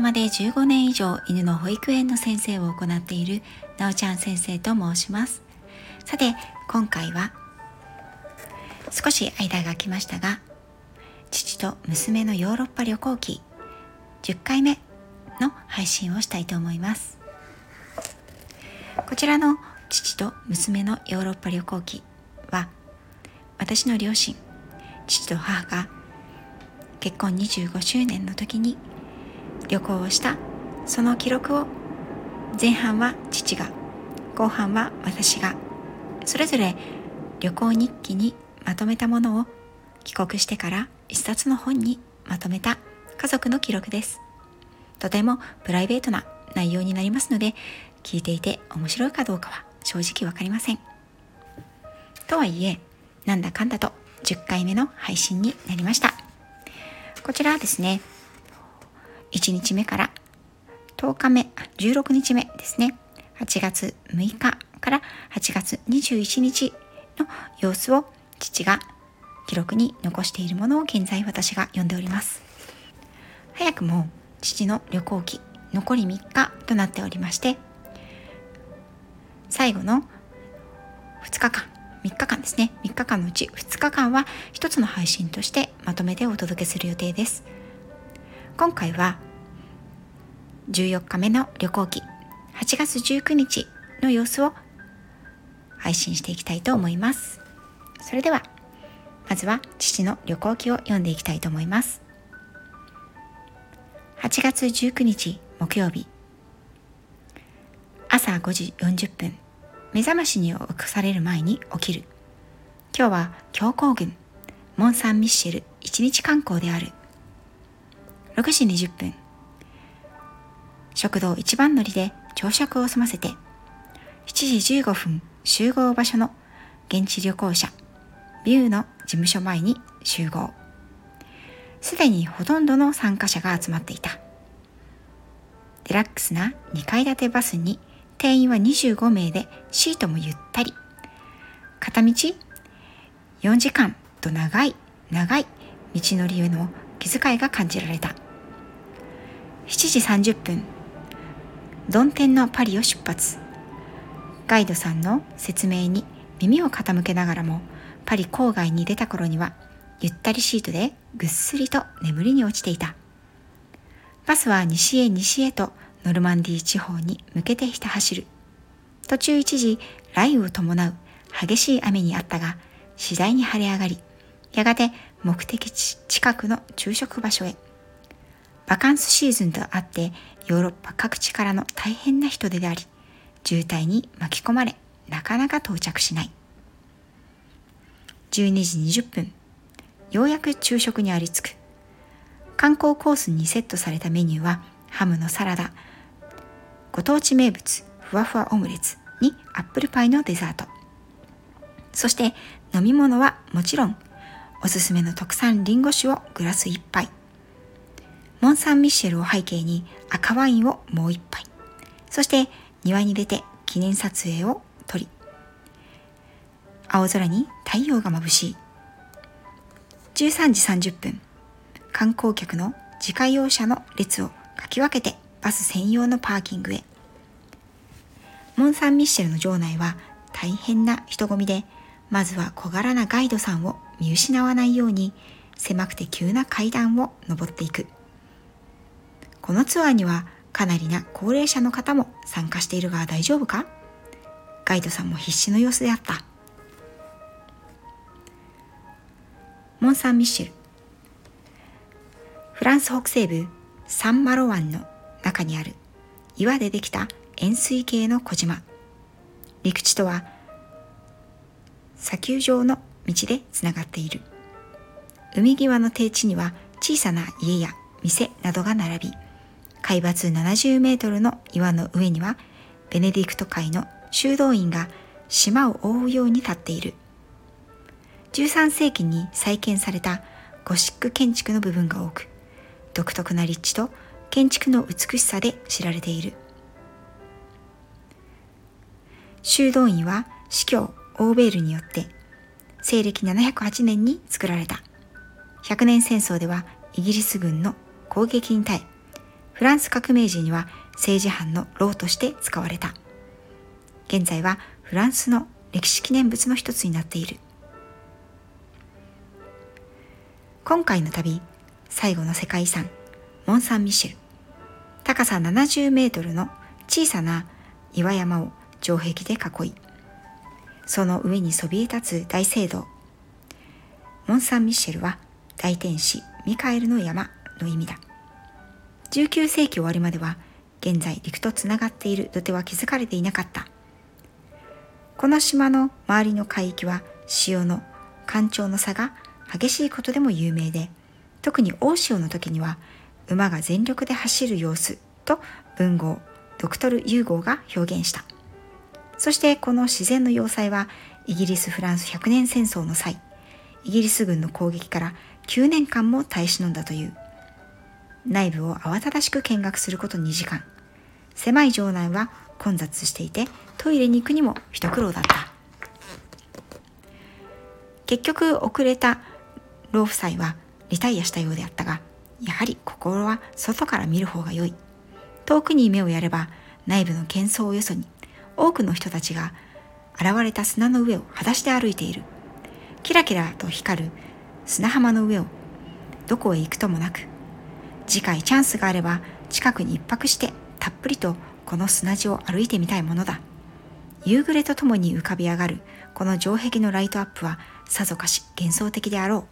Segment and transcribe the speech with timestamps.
[0.00, 3.42] 浜で15年以上犬の保育園の先生を行っている
[3.76, 5.42] なおちゃん先生と申します。
[6.06, 6.34] さて
[6.70, 7.34] 今回は
[8.90, 10.40] 少し間が空きましたが
[11.30, 13.42] 父と娘のヨーロッパ旅行記
[14.22, 14.78] 10回目
[15.38, 17.18] の配信をしたいと思います。
[19.06, 19.58] こちらの
[19.90, 22.02] 父と娘のヨーロッパ旅行記
[22.50, 22.70] は
[23.58, 24.34] 私の両親
[25.06, 25.90] 父と母が
[27.00, 28.78] 結婚25周年の時に
[29.70, 30.36] 旅行をした。
[30.84, 31.64] その記録を
[32.60, 33.70] 前半は父が
[34.34, 35.54] 後半は私が。
[36.26, 36.74] それぞれ
[37.38, 38.34] 旅行日記に
[38.66, 39.46] まとめたものを
[40.02, 42.78] 帰国してから一冊の本にまとめた
[43.16, 44.20] 家族の記録です。
[44.98, 46.26] とてもプライベートな
[46.56, 47.54] 内容になりますので
[48.02, 50.80] 聞いていて面白いかどうかは正直わかりません。
[52.26, 52.80] とはいえ
[53.24, 53.92] なんだかんだと
[54.24, 56.12] 10回目の配信になりました。
[57.22, 58.00] こちらはですね
[59.32, 60.10] 1日目から
[60.96, 62.96] 10日目16日目ですね。
[63.38, 64.38] 8月6日
[64.80, 65.02] から
[65.34, 66.72] 8月21日
[67.18, 67.26] の
[67.58, 68.04] 様子を
[68.38, 68.80] 父が
[69.46, 72.42] 記録に残しているものを現在私が読んでおります。
[73.54, 74.08] 早くも
[74.40, 75.40] 父の旅行記
[75.72, 77.58] 残り3日となっておりまして
[79.48, 80.02] 最後の
[81.24, 81.64] 2日間
[82.04, 82.72] 3日間ですね。
[82.82, 87.44] 3日間のうち2日間は1つの配信としてまとめてお届けする予定です。
[88.60, 89.16] 今回は
[90.70, 92.02] 14日目の旅行記
[92.56, 93.66] 8月19日
[94.02, 94.52] の様子を
[95.78, 97.40] 配信していきたいと思います。
[98.02, 98.42] それでは
[99.30, 102.02] まずは父の旅行記を読んでいきたいと思います。
[104.20, 106.06] 8月19日木曜日
[108.10, 109.38] 朝5時40分
[109.94, 112.04] 目覚ましに起こされる前に起きる。
[112.94, 114.14] 今日は強行軍
[114.76, 116.92] モン・サン・ミッシェル一日観光である
[118.36, 119.14] 6時20分。
[120.94, 123.28] 食堂一番乗りで朝食を済ませて
[124.26, 126.30] 7時15分集合場所の
[126.88, 127.68] 現地旅行者
[128.44, 130.50] ビューの事務所前に集合。
[131.80, 134.18] すでにほとんどの参加者が集まっていた。
[135.84, 137.78] デラックスな2階建てバスに
[138.18, 140.74] 定員は25名でシートもゆったり。
[141.80, 142.12] 片道
[143.42, 144.76] 4時間と長い
[145.10, 145.46] 長い
[145.94, 146.68] 道のりへの
[146.98, 148.14] 気遣いが感じられた。
[149.70, 150.00] 7時
[150.32, 150.64] 30分。
[151.88, 153.38] 曇天のパリを出発。
[154.48, 156.04] ガイドさんの説明に
[156.40, 157.60] 耳を傾けながらも
[158.04, 159.52] パリ郊外に出た頃には
[160.00, 162.96] ゆったりシートでぐっすりと眠りに落ちていた。
[164.26, 165.72] バスは西へ西へと
[166.04, 168.26] ノルマンディー地方に向けてひた走る。
[169.06, 169.78] 途中一時
[170.14, 170.94] 雷雨を伴う
[171.40, 172.56] 激しい雨にあったが
[172.96, 174.00] 次第に晴れ上がり
[174.52, 174.90] やがて
[175.22, 177.54] 目的地近くの昼食場所へ。
[178.70, 180.12] バカンスシーズンとあって
[180.46, 182.86] ヨーロッパ各地からの大変な人手であり
[183.42, 184.76] 渋滞に巻き込まれ
[185.08, 186.30] なかなか到着しない。
[188.30, 189.32] 12時20分
[190.12, 191.56] ようやく昼食にありつく。
[192.56, 195.72] 観光コースにセットされたメニューはハムのサラダ。
[196.92, 200.66] ご当地名物ふわふわオムレツにアップルパイのデザート。
[201.92, 202.34] そして
[202.72, 203.96] 飲み物はもちろん
[204.62, 207.08] おすすめの特産リンゴ酒をグラス1杯。
[208.40, 211.44] モン・サン・ミッシェルを背景に赤ワインをもう1杯。
[212.10, 212.48] そして
[212.84, 215.08] 庭に出て記念撮影を撮り
[216.88, 218.56] 青空に太陽が眩しい。
[220.14, 221.20] 13時30分
[221.92, 226.82] 観光客の自家用車の列をかき分けてバス専用のパーキングへ。
[228.56, 229.96] モン・サン・ミッシェルの場内は
[230.32, 231.64] 大変な人混みで
[232.10, 235.12] まずは小柄なガイドさんを見失わないように
[235.56, 237.86] 狭くて急な階段を登っていく。
[239.42, 243.66] このツアーにはかなりな高齢者の方も参加しているが大丈夫か？
[244.64, 246.24] ガイドさんも必死の様子であった。
[249.80, 250.52] モン・サン・ミッシェル。
[252.52, 253.46] フランス北西部
[253.86, 254.86] サンマロ湾の
[255.22, 255.74] 中にある
[256.36, 258.62] 岩でできた円錐形の小島。
[259.62, 260.24] 陸地とは
[261.96, 264.20] 砂丘状の道でつながっている。
[265.36, 267.70] 海際の低地には小さな家や
[268.02, 269.12] 店などが並び
[269.82, 272.36] 海抜70メートルの岩の上には
[272.90, 274.88] ベネディクト会の修道院が
[275.28, 276.94] 島を覆うように立っている。
[278.32, 280.22] 13世紀に再建された
[280.64, 282.28] ゴシック建築の部分が多く
[282.94, 283.90] 独特な立地と
[284.30, 286.32] 建築の美しさで知られている。
[289.42, 292.06] 修道院は司教オーベールによって
[292.82, 294.82] 西暦708年に作られた。
[295.62, 297.74] 百年戦争ではイギリス軍の
[298.08, 298.99] 攻撃に耐え
[299.60, 302.94] フランス革命時には政治犯の牢として使われた。
[304.08, 307.36] 現在はフランスの歴史記念物の一つになっている。
[310.64, 311.42] 今回の旅
[311.90, 312.88] 最後の世界遺産
[313.44, 314.16] モン・サン・ミシェル。
[315.04, 316.48] 高さ70メートルの
[316.88, 317.44] 小さな
[317.92, 319.74] 岩山を城壁で囲い
[320.86, 322.86] その上にそびえ立つ大聖堂。
[324.26, 325.18] モン・サン・ミシェルは
[325.58, 327.28] 大天使ミカエルの山
[327.60, 327.98] の意味だ。
[329.10, 330.36] 19世紀終わりまでは
[330.80, 332.30] 現在陸とつながっている。
[332.32, 333.66] 土手は築かれていなかった。
[335.16, 337.82] この島の周りの海域は潮の
[338.26, 339.12] 干潮の差が
[339.52, 340.90] 激しいことでも有名で
[341.42, 342.78] 特に大潮の時には
[343.28, 345.40] 馬が全力で走る様子と
[345.76, 346.20] 文豪
[346.58, 348.24] ドクトル・ユーゴーが表現した。
[349.18, 350.88] そしてこの自然の要塞は
[351.26, 353.20] イギリス・フランス百年戦争の際
[353.84, 355.14] イギリス軍の攻撃から
[355.48, 357.16] 9年間も耐え忍んだという。
[358.26, 360.62] 内部を慌ただしく見学すること2時間。
[361.34, 363.46] 狭い城内は混雑していて
[363.78, 365.48] トイレに行くにも一苦労だった。
[368.06, 369.20] 結局遅れた
[369.92, 370.56] 老夫妻は
[370.88, 372.00] リタイアしたようであったが
[372.42, 374.74] やはり心は外から見る方が良い。
[375.46, 376.48] 遠くに目をやれば
[376.86, 378.04] 内部の喧騒をよそに
[378.56, 379.52] 多くの人たちが
[380.14, 382.22] 現れた砂の上を裸足で歩いている。
[383.02, 384.10] キラキラと光る
[384.66, 385.46] 砂浜の上を
[386.26, 387.29] どこへ行くともなく
[388.10, 389.20] 次回チャンスがあれば
[389.50, 393.40] 近くに一泊してたっぷりとこの砂地を歩いてみたいものだ。
[394.24, 395.80] 夕暮れとともに浮かび上がる
[396.12, 399.46] この城壁のライトアップはさぞかし幻想的であろ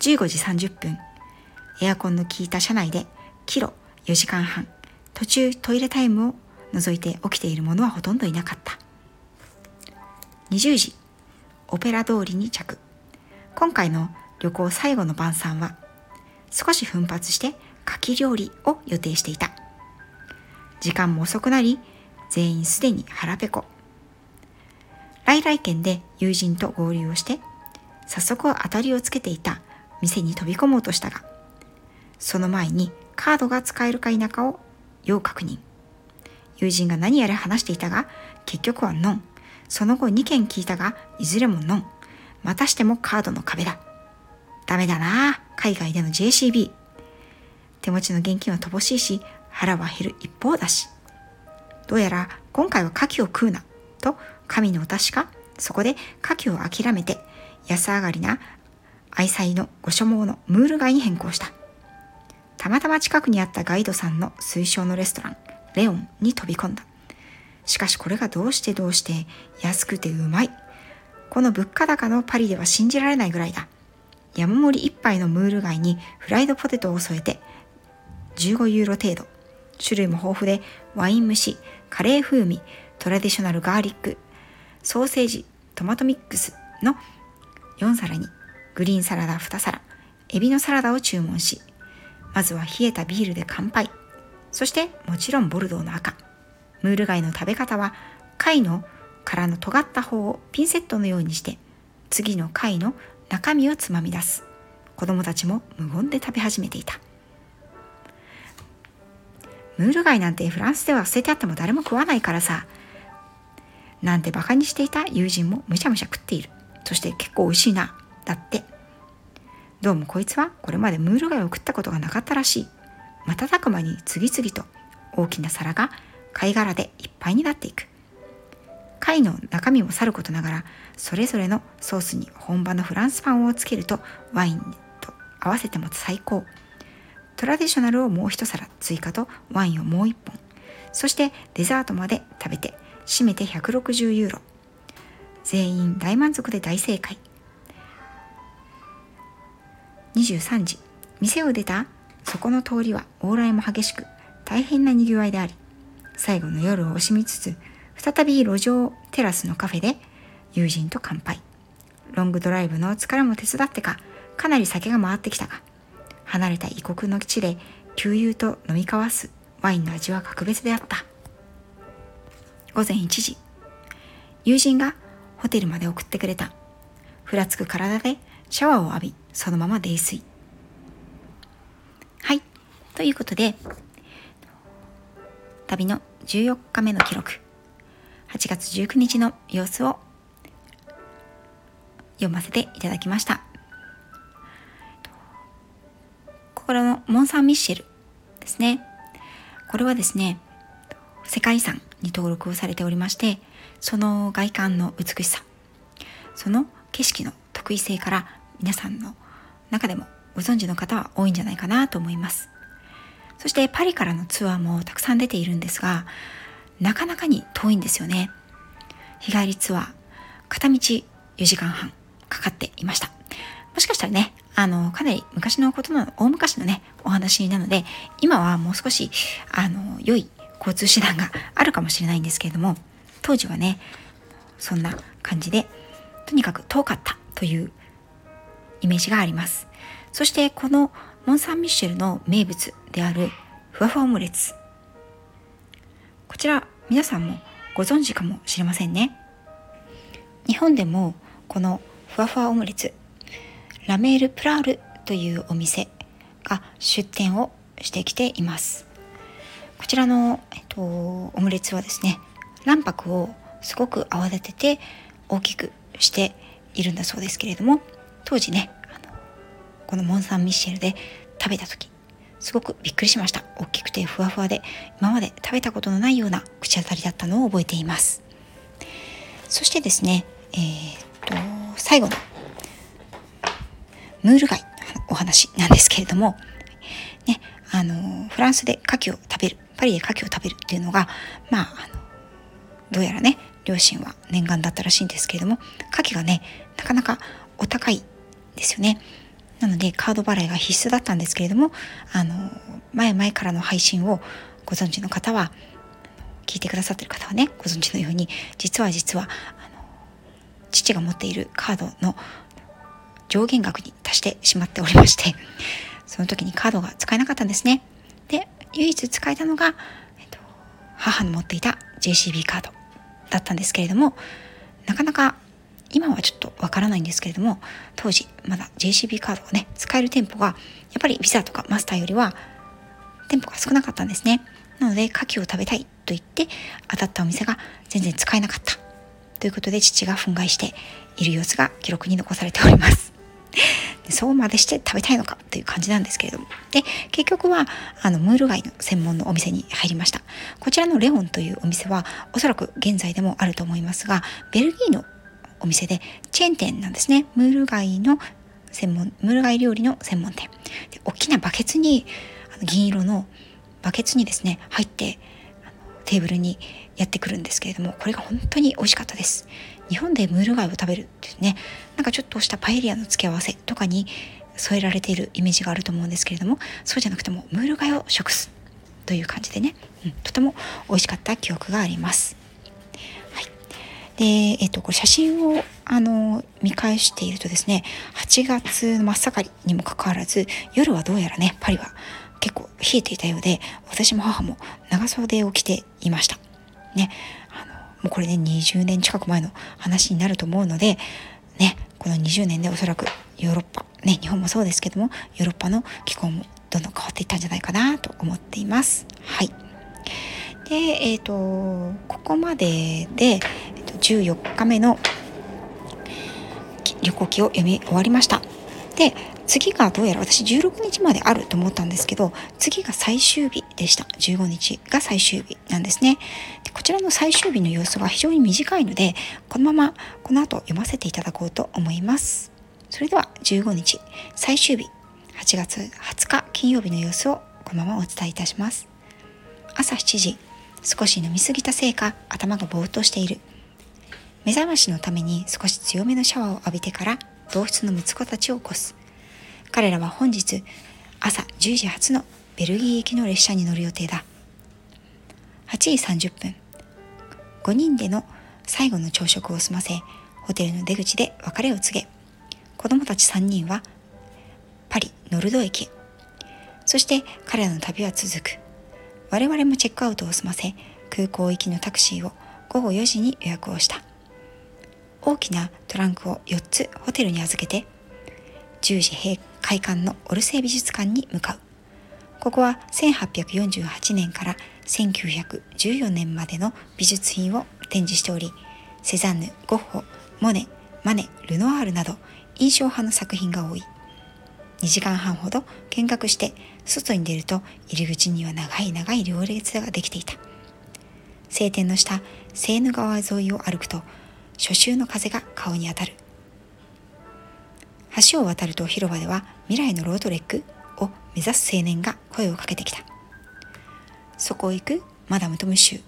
[0.00, 0.02] う。
[0.02, 0.98] 15時30分
[1.80, 3.06] エアコンの効いた車内で
[3.46, 3.72] キロ
[4.04, 4.68] 4時間半
[5.14, 6.34] 途中トイレタイムを
[6.74, 8.78] 除いて起きている者はほとんどいなかった。
[10.50, 10.94] 20時
[11.68, 12.78] オペラ通りに着
[13.54, 15.85] 今回の旅行最後の晩餐は
[16.50, 17.48] 少し奮発して
[17.86, 19.50] 牡蠣料理を予定していた。
[20.80, 21.78] 時間も遅くなり
[22.30, 23.64] 全員すでに腹ペコ。
[25.24, 27.40] 来来県で友人と合流をして
[28.06, 29.60] 早速当たりをつけていた
[30.00, 31.24] 店に飛び込もうとしたが
[32.18, 34.60] その前にカードが使えるか否かを
[35.04, 35.58] 要確認。
[36.58, 38.08] 友人が何やら話していたが
[38.44, 39.22] 結局はノン。
[39.68, 41.86] その後2件聞いたがいずれもノン。
[42.42, 43.78] またしてもカードの壁だ。
[44.66, 45.40] ダメだな。
[45.56, 46.70] 海外での JCB
[47.80, 50.88] 手持ちの現金は乏しいし腹は減る一方だし。
[51.86, 53.62] どうやら今回は牡蠣を食うな。
[54.02, 54.16] と
[54.46, 55.28] 神のお達しか。
[55.58, 57.18] そこで牡蠣を諦めて
[57.66, 58.38] 安上がりな
[59.10, 61.52] 愛妻のご所望のムール街に変更した。
[62.58, 65.36] たまたま近くにあったガイドさんの推奨のレストラン
[65.74, 66.84] レオンに飛び込んだ。
[67.64, 69.26] しかしこれがどうしてどうして
[69.62, 70.50] 安くてうまい。
[71.30, 73.68] この物価高のパリでは信じられないぐらいだ。
[74.36, 77.40] 山盛り一杯のムール貝にフライドポテトを添えて
[78.36, 79.36] 15ユーロ程度。
[79.82, 80.62] 種類も豊富で
[80.94, 81.56] ワイン蒸し
[81.90, 82.60] カレー風味
[82.98, 84.16] トラディショナルガーリック
[84.82, 85.44] ソーセージ
[85.74, 86.96] トマトミックスの
[87.78, 88.26] 4皿に
[88.74, 89.82] グリーンサラダ2皿
[90.30, 91.60] エビのサラダを注文し
[92.34, 93.90] まずは冷えたビールで乾杯。
[94.52, 96.14] そしてもちろんボルドーの赤。
[96.82, 97.94] ムール貝の食べ方は
[98.38, 98.84] 貝の
[99.24, 101.58] 殻の尖った方をピンセットのようにして
[102.10, 102.94] 次の貝の
[103.28, 104.44] 中身をつまみ出す。
[104.96, 107.00] 子供たちも無言で食べ始めていた。
[109.76, 112.66] ムール貝なんてフランスでは捨ててあっても誰も食わないからさ。
[114.02, 116.50] なんてバカにしていた友人もむしゃむしゃ食っている。
[116.84, 117.94] そして結構美味しいな。
[118.24, 118.64] だって。
[119.82, 122.68] どうもこいつはこれまでムール貝を食ったことがなかったらしい。
[123.26, 124.64] 瞬く間に次々と
[125.12, 125.90] 大きな皿が
[126.32, 127.86] 貝殻でいっぱいになっていく。
[129.06, 130.64] 貝の中身もさることながら
[130.96, 134.00] それぞれのソースに本場のフランスパンをつけると
[134.32, 134.58] ワイン
[135.00, 136.44] と合わせても最高。
[137.36, 140.36] トラディショナルをもう一皿追加とワインをもう一本。
[140.92, 142.74] そしてデザートまで食べて
[143.06, 144.40] 締めて160ユーロ。
[145.44, 147.16] 全員大満足で大正解。
[150.16, 150.78] 23時。
[151.20, 151.86] 店を出た
[152.24, 154.04] そこの通りは往来も激しく
[154.44, 155.54] 大変なにぎわいであり
[156.16, 157.56] 最後の夜を惜しみつつ
[157.96, 159.96] 再び路上テラスのカフェで
[160.52, 161.40] 友人と乾杯。
[162.12, 163.98] ロングドライブの疲れも手伝ってか
[164.36, 165.60] かなり酒が回ってきたが
[166.24, 167.58] 離れた異国の地で
[167.96, 171.04] 旧友と飲み交わすワインの味は格別であった。
[172.74, 173.36] 午前1時。
[174.44, 174.94] 友人が
[175.38, 176.52] ホテルまで送ってくれた。
[177.24, 178.18] ふらつく体で
[178.50, 180.22] シャワーを浴びそのまま泥酔。
[182.22, 182.42] はい。
[182.94, 183.54] ということで
[185.66, 187.45] 旅の14日目の記録。
[188.28, 189.98] 8月19日の様子を
[192.16, 193.42] 読ませていただきました。
[196.54, 197.84] ここのモン・サン・ミッシェル
[198.40, 198.84] ですね。
[199.68, 200.38] これはですね
[201.24, 203.38] 世界遺産に登録をされておりまして
[203.80, 205.42] その外観の美しさ
[206.34, 208.26] その景色の得意性から
[208.60, 209.14] 皆さんの
[209.70, 212.50] 中でもご存知の方は多いんじゃないかなと思います。
[213.38, 216.06] そしてパリからのツアーもたくさん出ているんですが
[216.80, 218.30] なかなかに遠いんですよね。
[219.20, 219.86] 日帰りツアー
[220.48, 221.04] 片道4
[221.38, 221.92] 時間半
[222.28, 223.10] かかっていました。
[223.74, 227.84] もしかしたらねあのかなり昔のことなの大昔のねお話なので
[228.20, 229.10] 今はもう少し
[229.52, 230.28] あの良い
[230.58, 232.76] 交通手段があるかもしれないんですけれども
[233.22, 233.78] 当時はね
[234.58, 235.66] そんな感じで
[236.26, 237.70] とにかく遠かったという
[238.80, 239.68] イメージがあります。
[240.12, 240.90] そしてこの
[241.26, 243.30] モン・サン・ミッシェルの名物である
[243.72, 244.54] ふわふわオムレツ
[246.46, 247.40] ちら皆さんも
[247.74, 249.18] ご存知かもしれませんね。
[250.46, 251.16] 日本でも
[251.48, 252.94] このふわふわオムレツ
[253.88, 255.88] ラメール・プラールというお店
[256.44, 257.50] が出店を
[257.80, 258.86] してきています。
[259.76, 262.20] こちらの、えっと、オムレツはですね
[262.64, 264.80] 卵白をすごく泡立てて
[265.28, 266.36] 大きくして
[266.74, 267.80] いるんだそうですけれども
[268.24, 268.70] 当時ね
[269.88, 270.94] このモン・サン・ミッシェルで
[271.40, 271.90] 食べた時
[272.38, 273.44] すごくびっくりしました。
[273.56, 274.62] 大きくてふわふわで
[275.00, 278.22] 今まで食べたことのないような口当たりだったのを覚えています。
[279.48, 281.34] そしてですねえー、っと
[281.76, 282.16] 最後の
[284.22, 284.66] ムール貝の
[285.08, 286.36] お話なんですけれども
[287.26, 287.40] ね
[287.70, 291.08] あのフランスで牡蠣を食べるパリで牡蠣を食べるっていうのが
[291.50, 292.02] まああの
[292.90, 295.58] どうやらね両親は念願だったらしいんですけれども
[295.92, 296.42] 牡蠣がね
[296.76, 297.18] なかなか
[297.58, 298.02] お高い
[298.56, 299.00] ですよね。
[299.60, 301.72] なのでカード払いが必須だったんですけれども
[302.12, 302.50] あの
[302.92, 304.20] 前々からの配信を
[304.64, 305.52] ご存知の方は
[306.46, 309.84] 聞いてくださってる方はねご存知のように実は実はあの
[310.70, 312.16] 父が持っているカードの
[313.28, 315.34] 上限額に達してしまっておりまして
[316.06, 317.82] その時にカードが使えなかったんですね。
[318.28, 319.72] で唯一使えたのが、えっ
[320.30, 320.38] と、
[320.96, 322.70] 母の持っていた JCB カード
[323.30, 324.14] だったんですけれども
[324.86, 325.36] なかなか
[325.92, 327.58] 今はちょっとわからないんですけれども
[327.94, 330.56] 当時まだ JCB カードをね使える店舗がやっ
[331.00, 332.34] ぱりビザとかマスターよりは
[333.28, 334.42] 店舗が少なかったんですね。
[334.78, 336.48] なので牡蠣を食べたいと言って
[336.88, 338.78] 当たったお店が全然使えなかった。
[339.40, 340.74] ということで父が憤慨して
[341.16, 343.12] いる様子が記録に残されております。
[344.10, 346.46] そうまでして食べたいのかという感じなんですけれども。
[346.70, 347.66] で結局は
[348.02, 350.20] あのムール貝の専門のお店に入りました。
[350.60, 355.04] こちらのレオンというお店はおそらく現在でもあると思いますがベルギーの
[355.60, 357.26] お店でチェーン店なんですね。
[357.34, 358.18] ムール貝の
[358.72, 360.48] 専門ムール貝料理の専門店。
[360.90, 362.06] で大きなバケツに
[362.54, 363.26] あの銀色の
[363.82, 365.18] バケツにですね入って
[366.04, 366.58] テーブルに
[366.96, 369.48] やってくるんですけれどもこれが本当に美味しかったです。
[369.88, 371.56] 日本でムール貝を食べるっていうね
[371.96, 374.06] なんかちょっとしたパエリアの付け合わせとかに
[374.56, 378.50] 添えられているイメージがあると思うんですけれどもそうじゃなくてもムール貝を食す
[379.04, 380.54] という感じでね、うん、とても
[380.88, 382.36] 美味しかった記憶があります。
[384.16, 384.24] で、
[384.60, 391.94] えっと、これ写真をあの見返しているとですね8月の真っ盛りにもかかわらず夜はどうやらねパリは
[392.40, 394.56] 結構冷えていたようで私も母も
[394.90, 396.38] 長袖を着ていました。
[396.94, 397.10] ね、
[397.50, 400.96] あのもうこれね20年近く前の話になると思うので
[401.58, 403.04] ねこの20年でおそらく
[403.36, 409.06] ヨーロッパね日本もそうですけどもヨーロッパの気候もどんどん変わっていったんじゃないかなと思っています。
[409.24, 409.66] はい
[410.68, 411.32] でえっ、ー、と
[412.08, 413.38] ここまでで、
[413.96, 414.98] 14日目の
[417.02, 418.42] 旅行記を読み終わりました。
[418.96, 419.14] で
[419.46, 424.04] 次がどうやら私16日まであると思ったんですけど次が最終日でした。
[424.04, 426.18] 15日が最終日なんですね。
[426.64, 429.14] でこちらの最終日の様子が非常に短いので
[429.48, 432.50] このままこの後読ませていただこうと思います。
[432.90, 434.00] それでは15日
[434.34, 434.86] 最終日。
[435.38, 438.88] 8月20日金曜日の様子をこのままお伝えいたします。
[439.74, 440.38] 朝7時。
[440.82, 443.38] 少し飲みすぎたせいか頭がぼーっとしている。
[444.46, 447.18] 目覚ましのために少し強めのシャワーを浴びてから
[447.52, 448.94] 同室の息子たちを起こす。
[449.72, 450.62] 彼らは本日
[451.18, 452.24] 朝10時発の
[452.56, 454.22] ベルギー行きの列車に乗る予定だ。
[455.66, 455.90] 8時
[456.28, 456.54] 30分。
[457.64, 458.24] 5人での
[458.68, 459.94] 最後の朝食を済ませ
[460.42, 462.06] ホテルの出口で別れを告げ
[462.76, 463.82] 子供たち3人は
[464.88, 465.90] パリノルド駅。
[466.84, 468.60] そして彼らの旅は続く。
[469.28, 470.72] 我々もチェックアウトを済ませ
[471.10, 472.30] 空港行きのタクシーを
[472.68, 474.05] 午後4時に予約をした。
[475.26, 477.84] 大きなトランクを4つホテルに預けて
[478.80, 481.58] 10時閉開館のオルセイ美術館に向かう。
[482.38, 488.52] ここは1848年から1914年までの美術品を展示しており
[489.02, 490.04] セザンヌゴッホ
[490.38, 490.68] モネ
[491.02, 492.14] マネルノワールなど
[492.54, 493.82] 印象派の作品が多い。
[494.78, 496.52] 2時間半ほど見学して
[496.84, 500.34] 外に出ると入り口には長い長い行列ができていた。
[501.48, 502.22] 晴天の下
[502.54, 504.02] セーヌ川沿いを歩くと
[504.58, 506.12] 初秋の風が顔に当たる。
[508.30, 510.64] 橋を渡ると広場では未来のロードレック
[510.98, 512.98] を目指す青年が声をかけてきた。
[514.38, 516.00] そこを行くマダムとムッシュ。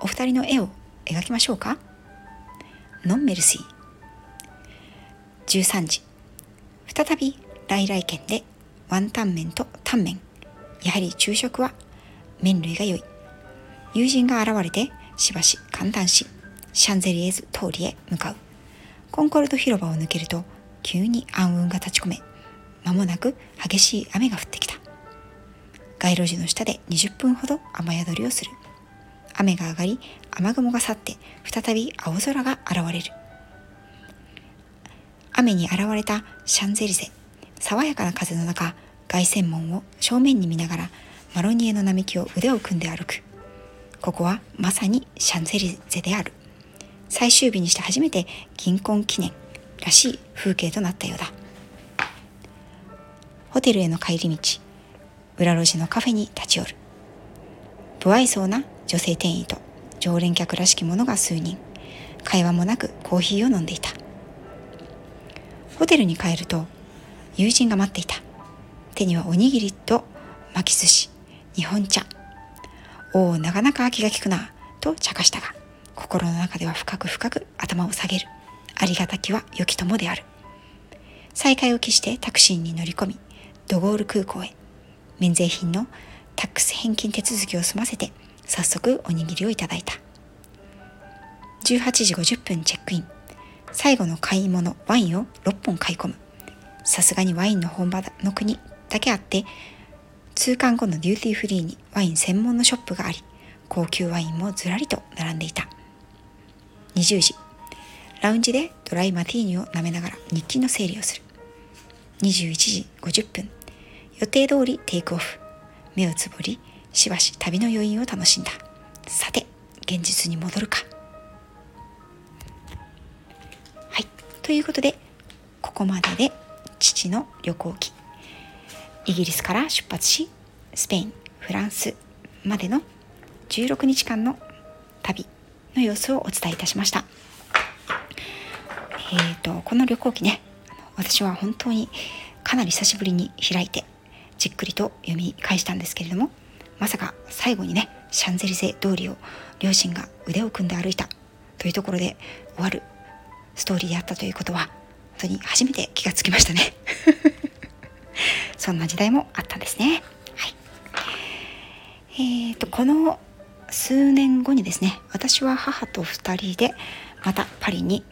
[0.00, 0.68] お二人の絵を
[1.04, 1.76] 描きましょうか。
[3.04, 3.62] ノンメルシー。
[5.46, 6.02] 13時。
[6.94, 7.38] 再び
[7.68, 8.42] 来来県で
[8.88, 10.20] ワンタン麺とタンメン。
[10.82, 11.72] やはり昼食は
[12.40, 13.04] 麺類が良い。
[13.94, 16.26] 友人が現れてしばし簡単し
[16.74, 18.36] シャンゼリエズ通りへ向かう。
[19.12, 20.44] コンコルド広場を抜けると
[20.82, 22.20] 急に暗雲が立ち込め
[22.84, 24.74] 間もなく激しい雨が降ってきた。
[26.00, 28.50] 街路樹の下で20分ほど雨宿りをする。
[29.34, 30.00] 雨が上がり
[30.32, 33.12] 雨雲が去って再び青空が現れる。
[35.32, 37.10] 雨に現れたシャンゼリゼ。
[37.60, 38.74] 爽やかな風の中
[39.06, 40.90] 凱旋門を正面に見ながら
[41.36, 43.22] マロニエの並木を腕を組んで歩く。
[44.00, 46.32] ここはまさにシャンゼリゼである。
[47.14, 49.30] 最終日にして初めて銀婚記念
[49.80, 51.30] らしい風景となったようだ。
[53.50, 54.60] ホテルへの帰り道
[55.38, 56.74] 裏路地のカフェに立ち寄る。
[58.02, 59.58] 不愛想な女性店員と
[60.00, 61.56] 常連客らしき者が数人。
[62.24, 63.90] 会話もなくコーヒーを飲んでいた。
[65.78, 66.66] ホテルに帰ると
[67.36, 68.16] 友人が待っていた。
[68.96, 70.02] 手にはおにぎりと
[70.52, 71.10] 巻き寿司
[71.54, 72.04] 日本茶
[73.14, 75.63] おおなかなか気が利くなと茶化したが
[75.94, 78.26] 心の中では深く深く頭を下げる。
[78.76, 80.24] ありがたきは良き友である。
[81.32, 83.18] 再会を期してタクシーに乗り込み
[83.68, 84.54] ドゴール空港へ。
[85.20, 85.86] 免税品の
[86.36, 88.12] タックス返金手続きを済ませて
[88.46, 89.94] 早速おにぎりをいただいた。
[91.64, 93.06] 18時50分チェックイン。
[93.72, 96.14] 最後の買い物ワインを6本買い込む。
[96.84, 99.44] さすがにワインの本場の国だけあって
[100.34, 103.24] 通関後のデューティーフリーにワイン専門のショップがあり
[103.68, 105.68] 高級ワインもずらりと並んでいた。
[106.94, 107.34] 20時。
[108.22, 111.22] ラウンジでドライマティーニを舐めながら日記の整理をする。
[112.22, 113.50] 21時50分。
[114.20, 115.38] 予定通りテイクオフ。
[115.94, 116.58] 目をつぶり
[116.92, 118.50] しばし旅の余韻を楽しんだ。
[119.06, 119.46] さて
[119.82, 120.78] 現実に戻るか。
[123.90, 124.06] はい。
[124.42, 124.96] ということで
[125.60, 126.32] ここまでで
[126.78, 127.92] 父の旅行記。
[129.06, 130.30] イギリスから出発し
[130.74, 131.94] スペインフランス
[132.44, 132.80] までの
[133.48, 134.38] 16日間の
[135.02, 135.26] 旅。
[135.74, 137.04] の様子をお伝えいたしました。
[139.12, 140.40] えーと、この旅行記ね
[140.96, 141.88] 私は本当に
[142.42, 143.84] かなり久しぶりに開いて
[144.38, 146.30] じっくりと読み返したんですけれども
[146.78, 149.16] まさか最後にねシャンゼリゼ通りを
[149.60, 151.08] 両親が腕を組んで歩いた
[151.58, 152.16] というところで
[152.54, 152.82] 終わる
[153.54, 154.68] ストーリーであったということは
[155.12, 156.74] 本当に初めて気がつきましたね。
[158.58, 160.02] そんな時代もあったんですね。
[160.36, 160.54] はい。
[162.14, 163.18] えーとこの
[163.74, 166.74] 数年後にですね私は母と2人で
[167.24, 168.04] またパリに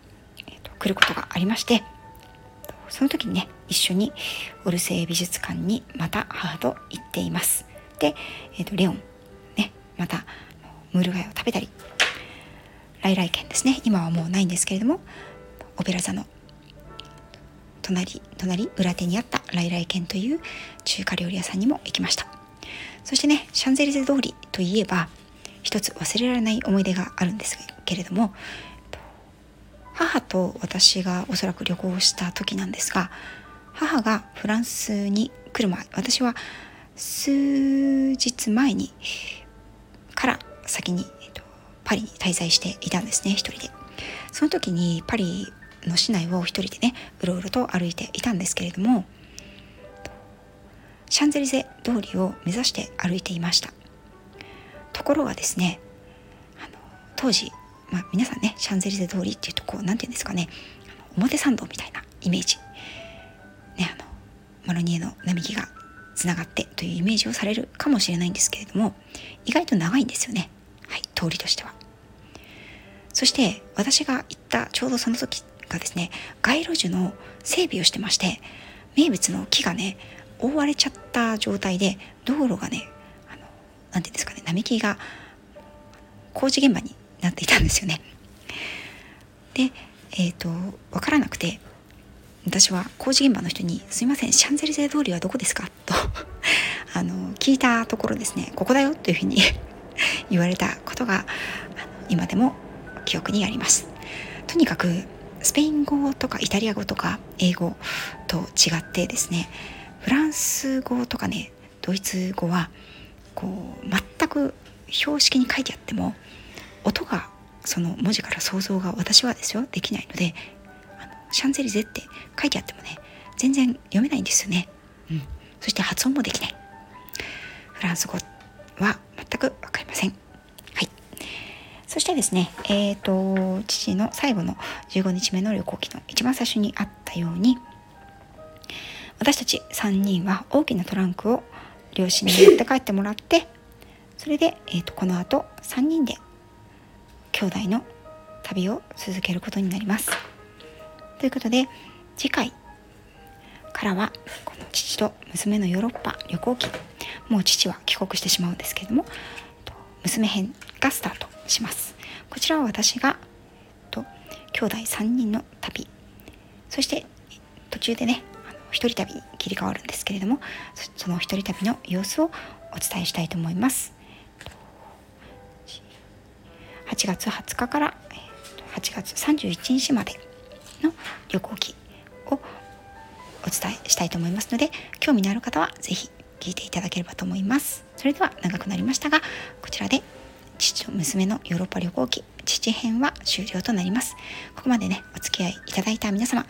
[0.48, 1.83] えー、と来ることがありまして
[2.88, 4.12] その時にね一緒に
[4.64, 7.64] オルセイ美術館にまた母と行っています。
[7.98, 8.14] で、
[8.59, 9.01] えーと、レオン
[9.57, 10.27] ねまた
[10.92, 11.70] ムール貝を食べたり
[13.03, 13.81] 来来県ですね。
[13.85, 15.01] 今はもうないんですけれども
[15.79, 16.27] オペラ座の
[17.81, 20.40] 隣隣裏手にあった来来県という
[20.85, 22.27] 中華料理屋さんにも行きました。
[23.05, 25.09] そしてねシャンゼリゼ通りといえば
[25.62, 28.35] 一つ忘れられない思い出があるんですけれども
[29.94, 33.11] 母と私がおそらく旅行した時なんですが
[33.72, 36.35] 母がフランスに来る前私は
[36.96, 38.92] 数日前に
[40.14, 41.42] から先に、えっと、
[41.85, 43.70] パリに滞在していたんですね一人で。
[44.31, 45.53] その時にパリ
[45.85, 49.05] の市内を一人でねうろうろと歩いていたんですけれども
[51.11, 53.70] シャンゼリゼ通りを目指して歩いていました。
[54.92, 55.81] ところがですね
[56.59, 56.78] あの
[57.16, 57.50] 当時
[57.92, 60.48] まあ、皆さんねシャンゼリゼ通りっていうとこう何て言うんですかね
[61.16, 62.57] 表参道みたいなイメージ。
[63.76, 64.09] ねあの
[64.64, 65.68] マロニエの並木が
[66.14, 68.94] つながってというイメージをされるかもしれないんですけれども
[69.44, 70.50] 意外と長いんですよね。
[70.88, 71.74] はい通りとしては。
[73.12, 77.12] そして私が行ったちょうどその時がですね街路樹の
[77.44, 78.40] 整備をしてまして
[78.96, 79.98] 名物の木がね
[80.38, 82.88] 覆われちゃった状態で道路がね
[83.92, 84.98] 何て言うんですかね並木が
[86.35, 88.00] 工事現場になっていたんですよね。
[89.55, 89.70] で、
[90.12, 90.48] えっ、ー、と、
[90.90, 91.61] わからなくて、
[92.46, 95.94] 私は工事現場の人に「すいませんシャンゼリゼ通りはどこですか?」と
[96.94, 99.40] あの聞いたところですね「ここだよ」というふうに
[100.31, 101.24] 言われたことが
[102.09, 102.55] 今でも
[103.05, 103.87] 記憶にあります。
[104.46, 105.05] とにかく
[105.40, 107.76] スペイン語とかイタリア語とか英語
[108.28, 109.48] と違ってですね
[110.00, 112.70] フランス語とかねドイツ語は
[113.35, 113.47] こ
[113.83, 113.87] う
[114.18, 114.55] 全く
[114.88, 116.14] 標識に書いてあっても
[116.85, 117.29] 音が
[117.64, 120.35] その文字から想像が私はですよできないので
[120.99, 122.03] あのシャンゼリゼって
[122.40, 122.99] 書いてあってもね
[123.37, 124.68] 全然読めないんですよね、
[125.11, 125.23] うん、
[125.61, 126.55] そして発音もできない。
[127.83, 128.14] フランス語
[128.79, 130.11] は全く分かりません。
[130.11, 130.16] は
[130.83, 130.88] い。
[131.88, 134.57] そしてですねえっ、ー、と父の最後の
[134.90, 137.59] 15日目の旅行記の一番最初にあったように
[139.18, 141.42] 私たち3人は大きなトランクを
[141.94, 143.46] 両親に持って帰ってもらって
[144.18, 146.14] それで、えーと、この後3人で
[147.33, 147.85] 兄弟の
[148.42, 150.11] 旅を続けることになります。
[151.18, 151.68] ということで
[152.16, 152.52] 次回
[153.72, 154.12] からは
[154.44, 156.68] この父と娘のヨーロッパ旅行記
[157.28, 159.05] もう父は帰国してしまうんですけれども
[160.02, 161.94] 娘編がスタートします
[162.28, 163.16] こちらは私が
[163.90, 164.05] と
[164.52, 165.87] 兄弟3人の旅
[166.68, 167.07] そして
[167.70, 168.22] 途中でね
[168.73, 170.41] 一人旅に切り替わるんですけれども
[170.97, 172.31] その一人旅の様子をお
[172.79, 173.93] 伝えしたいと思います。
[176.89, 177.95] 8月20日から
[178.75, 180.21] 8月31日まで
[180.83, 180.93] の
[181.29, 181.75] 旅行記
[182.27, 182.39] をお
[183.51, 187.85] 伝えしたいと思いますので興味のある方は是非聞いていただければと思います。
[187.97, 189.21] それでは長くなりましたが
[189.63, 190.03] こちらで
[190.59, 194.17] 父と娘のヨーロッパ旅行記父編は終了となります。
[194.55, 196.45] ここまでねお付き合いいただいた皆様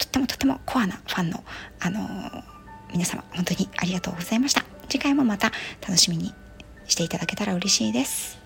[0.00, 1.44] とってもとってもコアなファンの、
[1.78, 2.42] あのー、
[2.92, 4.64] 皆様本当にありがとうございました。
[4.88, 6.34] 次回もまた楽しみに
[6.86, 8.40] していただけたら嬉しいです。